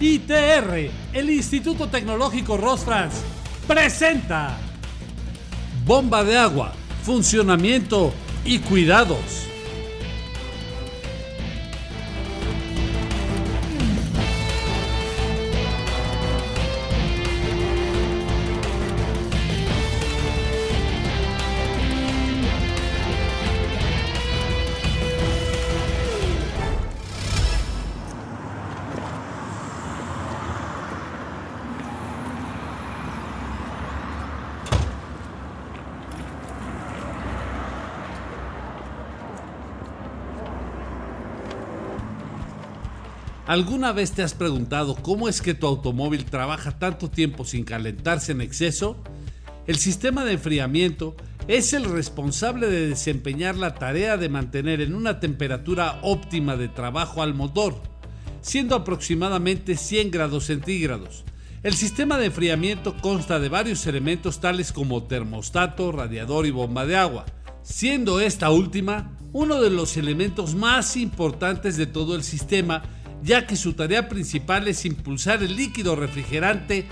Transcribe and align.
ITR, 0.00 0.90
el 1.12 1.30
Instituto 1.30 1.88
Tecnológico 1.88 2.56
Rosfrans, 2.56 3.14
presenta 3.66 4.58
Bomba 5.86 6.24
de 6.24 6.36
agua, 6.36 6.72
funcionamiento 7.04 8.12
y 8.44 8.58
cuidados. 8.58 9.43
¿Alguna 43.46 43.92
vez 43.92 44.12
te 44.12 44.22
has 44.22 44.32
preguntado 44.32 44.94
cómo 44.94 45.28
es 45.28 45.42
que 45.42 45.52
tu 45.52 45.66
automóvil 45.66 46.24
trabaja 46.24 46.78
tanto 46.78 47.10
tiempo 47.10 47.44
sin 47.44 47.64
calentarse 47.64 48.32
en 48.32 48.40
exceso? 48.40 48.96
El 49.66 49.76
sistema 49.76 50.24
de 50.24 50.32
enfriamiento 50.32 51.14
es 51.46 51.74
el 51.74 51.84
responsable 51.84 52.70
de 52.70 52.88
desempeñar 52.88 53.56
la 53.56 53.74
tarea 53.74 54.16
de 54.16 54.30
mantener 54.30 54.80
en 54.80 54.94
una 54.94 55.20
temperatura 55.20 55.98
óptima 56.00 56.56
de 56.56 56.68
trabajo 56.68 57.22
al 57.22 57.34
motor, 57.34 57.74
siendo 58.40 58.74
aproximadamente 58.76 59.76
100 59.76 60.10
grados 60.10 60.44
centígrados. 60.44 61.24
El 61.62 61.74
sistema 61.74 62.16
de 62.16 62.26
enfriamiento 62.26 62.96
consta 62.96 63.38
de 63.38 63.50
varios 63.50 63.86
elementos 63.86 64.40
tales 64.40 64.72
como 64.72 65.02
termostato, 65.02 65.92
radiador 65.92 66.46
y 66.46 66.50
bomba 66.50 66.86
de 66.86 66.96
agua, 66.96 67.26
siendo 67.62 68.20
esta 68.20 68.48
última 68.48 69.18
uno 69.34 69.60
de 69.60 69.68
los 69.68 69.98
elementos 69.98 70.54
más 70.54 70.96
importantes 70.96 71.76
de 71.76 71.86
todo 71.86 72.16
el 72.16 72.22
sistema 72.22 72.82
ya 73.24 73.46
que 73.46 73.56
su 73.56 73.72
tarea 73.72 74.08
principal 74.10 74.68
es 74.68 74.84
impulsar 74.84 75.42
el 75.42 75.56
líquido 75.56 75.96
refrigerante 75.96 76.86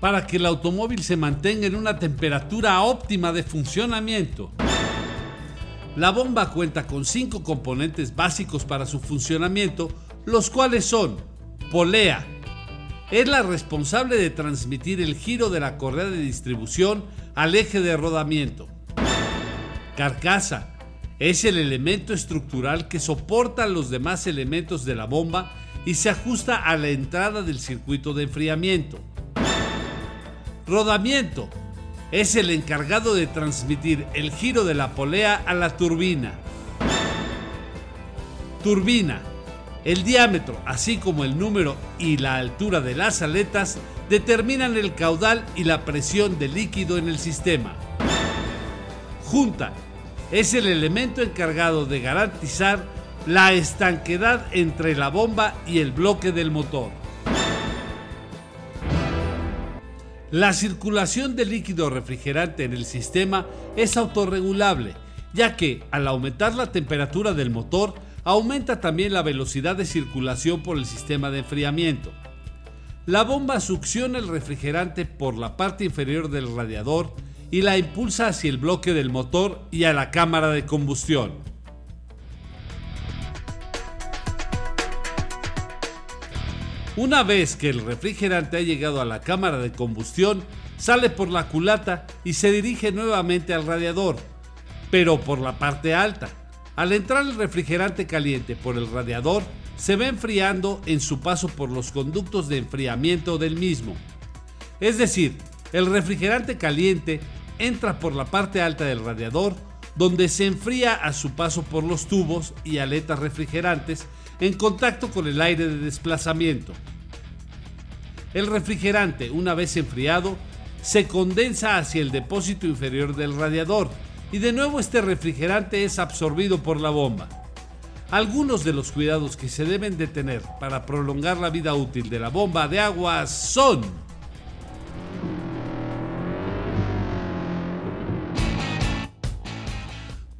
para 0.00 0.26
que 0.26 0.36
el 0.36 0.44
automóvil 0.44 1.02
se 1.02 1.16
mantenga 1.16 1.66
en 1.66 1.76
una 1.76 1.98
temperatura 1.98 2.82
óptima 2.82 3.32
de 3.32 3.42
funcionamiento. 3.42 4.52
La 5.96 6.10
bomba 6.10 6.50
cuenta 6.50 6.86
con 6.86 7.06
cinco 7.06 7.42
componentes 7.42 8.14
básicos 8.14 8.66
para 8.66 8.84
su 8.84 9.00
funcionamiento, 9.00 9.88
los 10.26 10.50
cuales 10.50 10.84
son 10.84 11.16
polea, 11.70 12.26
es 13.10 13.26
la 13.26 13.42
responsable 13.42 14.16
de 14.16 14.28
transmitir 14.28 15.00
el 15.00 15.14
giro 15.14 15.48
de 15.48 15.60
la 15.60 15.78
correa 15.78 16.06
de 16.06 16.18
distribución 16.18 17.04
al 17.34 17.54
eje 17.54 17.80
de 17.80 17.96
rodamiento. 17.96 18.68
Carcasa, 19.96 20.72
es 21.18 21.44
el 21.44 21.56
elemento 21.56 22.12
estructural 22.12 22.88
que 22.88 22.98
soporta 22.98 23.66
los 23.66 23.90
demás 23.90 24.26
elementos 24.26 24.84
de 24.84 24.96
la 24.96 25.04
bomba 25.04 25.61
y 25.84 25.94
se 25.94 26.10
ajusta 26.10 26.56
a 26.56 26.76
la 26.76 26.88
entrada 26.88 27.42
del 27.42 27.58
circuito 27.58 28.14
de 28.14 28.24
enfriamiento. 28.24 28.98
Rodamiento 30.66 31.48
es 32.12 32.36
el 32.36 32.50
encargado 32.50 33.14
de 33.14 33.26
transmitir 33.26 34.06
el 34.14 34.30
giro 34.30 34.64
de 34.64 34.74
la 34.74 34.92
polea 34.92 35.42
a 35.46 35.54
la 35.54 35.76
turbina. 35.76 36.34
Turbina. 38.62 39.20
El 39.84 40.04
diámetro, 40.04 40.60
así 40.64 40.98
como 40.98 41.24
el 41.24 41.36
número 41.36 41.76
y 41.98 42.18
la 42.18 42.36
altura 42.36 42.80
de 42.80 42.94
las 42.94 43.20
aletas, 43.20 43.78
determinan 44.08 44.76
el 44.76 44.94
caudal 44.94 45.44
y 45.56 45.64
la 45.64 45.84
presión 45.84 46.38
de 46.38 46.46
líquido 46.46 46.98
en 46.98 47.08
el 47.08 47.18
sistema. 47.18 47.74
Junta. 49.24 49.72
Es 50.30 50.54
el 50.54 50.66
elemento 50.66 51.20
encargado 51.20 51.84
de 51.84 52.00
garantizar 52.00 52.86
la 53.26 53.52
estanquedad 53.52 54.46
entre 54.52 54.96
la 54.96 55.08
bomba 55.08 55.54
y 55.66 55.78
el 55.78 55.92
bloque 55.92 56.32
del 56.32 56.50
motor. 56.50 56.90
La 60.32 60.52
circulación 60.52 61.36
de 61.36 61.44
líquido 61.44 61.88
refrigerante 61.88 62.64
en 62.64 62.72
el 62.72 62.84
sistema 62.84 63.46
es 63.76 63.96
autorregulable, 63.96 64.94
ya 65.34 65.56
que 65.56 65.84
al 65.90 66.08
aumentar 66.08 66.54
la 66.54 66.72
temperatura 66.72 67.32
del 67.32 67.50
motor, 67.50 67.94
aumenta 68.24 68.80
también 68.80 69.12
la 69.12 69.22
velocidad 69.22 69.76
de 69.76 69.84
circulación 69.84 70.62
por 70.62 70.76
el 70.76 70.86
sistema 70.86 71.30
de 71.30 71.40
enfriamiento. 71.40 72.12
La 73.06 73.22
bomba 73.22 73.60
succiona 73.60 74.18
el 74.18 74.28
refrigerante 74.28 75.04
por 75.04 75.36
la 75.36 75.56
parte 75.56 75.84
inferior 75.84 76.30
del 76.30 76.54
radiador 76.56 77.14
y 77.50 77.62
la 77.62 77.76
impulsa 77.76 78.28
hacia 78.28 78.50
el 78.50 78.58
bloque 78.58 78.94
del 78.94 79.10
motor 79.10 79.60
y 79.70 79.84
a 79.84 79.92
la 79.92 80.10
cámara 80.10 80.48
de 80.50 80.64
combustión. 80.64 81.51
Una 86.96 87.22
vez 87.22 87.56
que 87.56 87.70
el 87.70 87.84
refrigerante 87.86 88.58
ha 88.58 88.60
llegado 88.60 89.00
a 89.00 89.06
la 89.06 89.22
cámara 89.22 89.56
de 89.58 89.72
combustión, 89.72 90.44
sale 90.76 91.08
por 91.08 91.28
la 91.28 91.48
culata 91.48 92.06
y 92.22 92.34
se 92.34 92.52
dirige 92.52 92.92
nuevamente 92.92 93.54
al 93.54 93.64
radiador, 93.64 94.16
pero 94.90 95.18
por 95.18 95.38
la 95.38 95.58
parte 95.58 95.94
alta. 95.94 96.28
Al 96.76 96.92
entrar 96.92 97.22
el 97.22 97.36
refrigerante 97.36 98.06
caliente 98.06 98.56
por 98.56 98.76
el 98.76 98.90
radiador, 98.90 99.42
se 99.76 99.96
va 99.96 100.06
enfriando 100.06 100.82
en 100.84 101.00
su 101.00 101.20
paso 101.20 101.48
por 101.48 101.70
los 101.70 101.92
conductos 101.92 102.48
de 102.48 102.58
enfriamiento 102.58 103.38
del 103.38 103.56
mismo. 103.56 103.96
Es 104.78 104.98
decir, 104.98 105.38
el 105.72 105.86
refrigerante 105.86 106.58
caliente 106.58 107.20
entra 107.58 108.00
por 108.00 108.14
la 108.14 108.26
parte 108.26 108.60
alta 108.60 108.84
del 108.84 109.02
radiador, 109.02 109.56
donde 109.96 110.28
se 110.28 110.46
enfría 110.46 110.94
a 110.94 111.12
su 111.12 111.32
paso 111.32 111.62
por 111.62 111.84
los 111.84 112.06
tubos 112.06 112.54
y 112.64 112.78
aletas 112.78 113.18
refrigerantes 113.18 114.06
en 114.40 114.54
contacto 114.54 115.10
con 115.10 115.26
el 115.26 115.40
aire 115.40 115.68
de 115.68 115.78
desplazamiento. 115.78 116.72
El 118.34 118.46
refrigerante, 118.46 119.30
una 119.30 119.54
vez 119.54 119.76
enfriado, 119.76 120.36
se 120.80 121.06
condensa 121.06 121.78
hacia 121.78 122.02
el 122.02 122.10
depósito 122.10 122.66
inferior 122.66 123.14
del 123.14 123.36
radiador 123.36 123.90
y 124.32 124.38
de 124.38 124.52
nuevo 124.52 124.80
este 124.80 125.00
refrigerante 125.00 125.84
es 125.84 125.98
absorbido 125.98 126.62
por 126.62 126.80
la 126.80 126.90
bomba. 126.90 127.28
Algunos 128.10 128.64
de 128.64 128.72
los 128.72 128.92
cuidados 128.92 129.36
que 129.36 129.48
se 129.48 129.64
deben 129.64 129.96
de 129.96 130.06
tener 130.06 130.42
para 130.60 130.84
prolongar 130.84 131.38
la 131.38 131.50
vida 131.50 131.74
útil 131.74 132.10
de 132.10 132.18
la 132.18 132.28
bomba 132.28 132.68
de 132.68 132.80
agua 132.80 133.26
son 133.26 133.82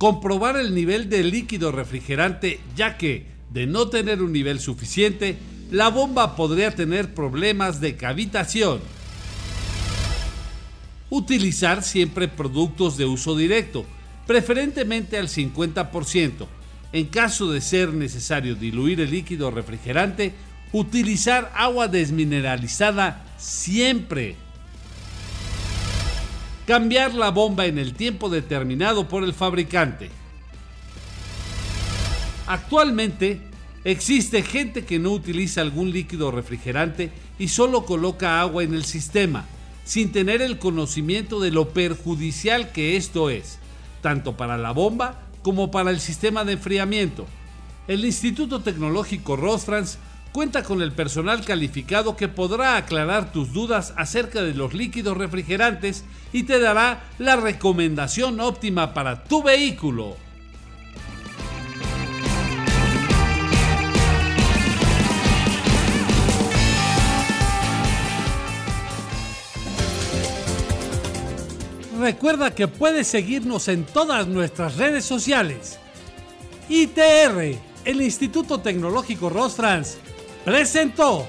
comprobar 0.03 0.57
el 0.57 0.75
nivel 0.75 1.09
de 1.09 1.23
líquido 1.23 1.71
refrigerante 1.71 2.59
ya 2.75 2.99
que 2.99 3.25
de 3.51 3.69
no 3.69 3.87
tener 3.87 4.21
un 4.21 4.33
nivel 4.33 4.59
suficiente, 4.59 5.37
la 5.71 5.91
bomba 5.91 6.35
podría 6.35 6.75
tener 6.75 7.15
problemas 7.15 7.81
de 7.81 7.95
cavitación. 7.95 8.81
Utilizar 11.09 11.85
siempre 11.85 12.27
productos 12.27 12.97
de 12.97 13.05
uso 13.05 13.37
directo, 13.37 13.87
preferentemente 14.27 15.19
al 15.19 15.29
50%. 15.29 16.49
En 16.93 17.07
caso 17.07 17.53
de 17.53 17.61
ser 17.61 17.95
necesario 17.95 18.57
diluir 18.57 19.01
el 19.01 19.13
líquido 19.13 19.53
refrigerante, 19.53 20.35
utilizar 20.73 21.53
agua 21.55 21.87
desmineralizada 21.87 23.25
siempre. 23.39 24.35
Cambiar 26.67 27.15
la 27.15 27.31
bomba 27.31 27.67
en 27.67 27.79
el 27.79 27.95
tiempo 27.95 28.29
determinado 28.29 29.09
por 29.09 29.25
el 29.25 29.35
fabricante. 29.35 30.11
Actualmente 32.47 33.41
existe 33.85 34.43
gente 34.43 34.85
que 34.85 35.01
no 35.01 35.11
utiliza 35.11 35.61
algún 35.61 35.91
líquido 35.91 36.31
refrigerante 36.31 37.11
y 37.39 37.49
solo 37.49 37.85
coloca 37.85 38.41
agua 38.41 38.63
en 38.63 38.75
el 38.75 38.85
sistema, 38.85 39.47
sin 39.85 40.13
tener 40.13 40.41
el 40.41 40.59
conocimiento 40.59 41.41
de 41.41 41.51
lo 41.51 41.71
perjudicial 41.71 42.71
que 42.71 42.97
esto 42.97 43.31
es, 43.31 43.59
tanto 44.01 44.37
para 44.37 44.57
la 44.57 44.71
bomba 44.71 45.23
como 45.43 45.73
para 45.73 45.91
el 45.91 45.99
sistema 45.99 46.45
de 46.45 46.53
enfriamiento. 46.53 47.27
El 47.89 48.05
Instituto 48.05 48.61
Tecnológico 48.61 49.35
Rosfrans 49.35 49.99
cuenta 50.33 50.63
con 50.65 50.81
el 50.83 50.93
personal 50.93 51.45
calificado 51.45 52.17
que 52.17 52.27
podrá 52.29 52.77
aclarar 52.77 53.33
tus 53.33 53.53
dudas 53.53 53.93
acerca 53.97 54.43
de 54.43 54.55
los 54.55 54.73
líquidos 54.75 55.17
refrigerantes 55.17 56.05
y 56.33 56.45
te 56.45 56.59
dará 56.59 57.05
la 57.19 57.37
recomendación 57.37 58.41
óptima 58.41 58.95
para 58.95 59.23
tu 59.25 59.43
vehículo. 59.43 60.17
Recuerda 72.03 72.53
que 72.53 72.67
puedes 72.67 73.07
seguirnos 73.07 73.69
en 73.69 73.85
todas 73.85 74.27
nuestras 74.27 74.77
redes 74.77 75.05
sociales. 75.05 75.79
ITR, 76.69 77.57
el 77.85 78.03
Instituto 78.03 78.59
Tecnológico 78.59 79.31
Rosfrans, 79.31 79.99
presentó 80.45 81.27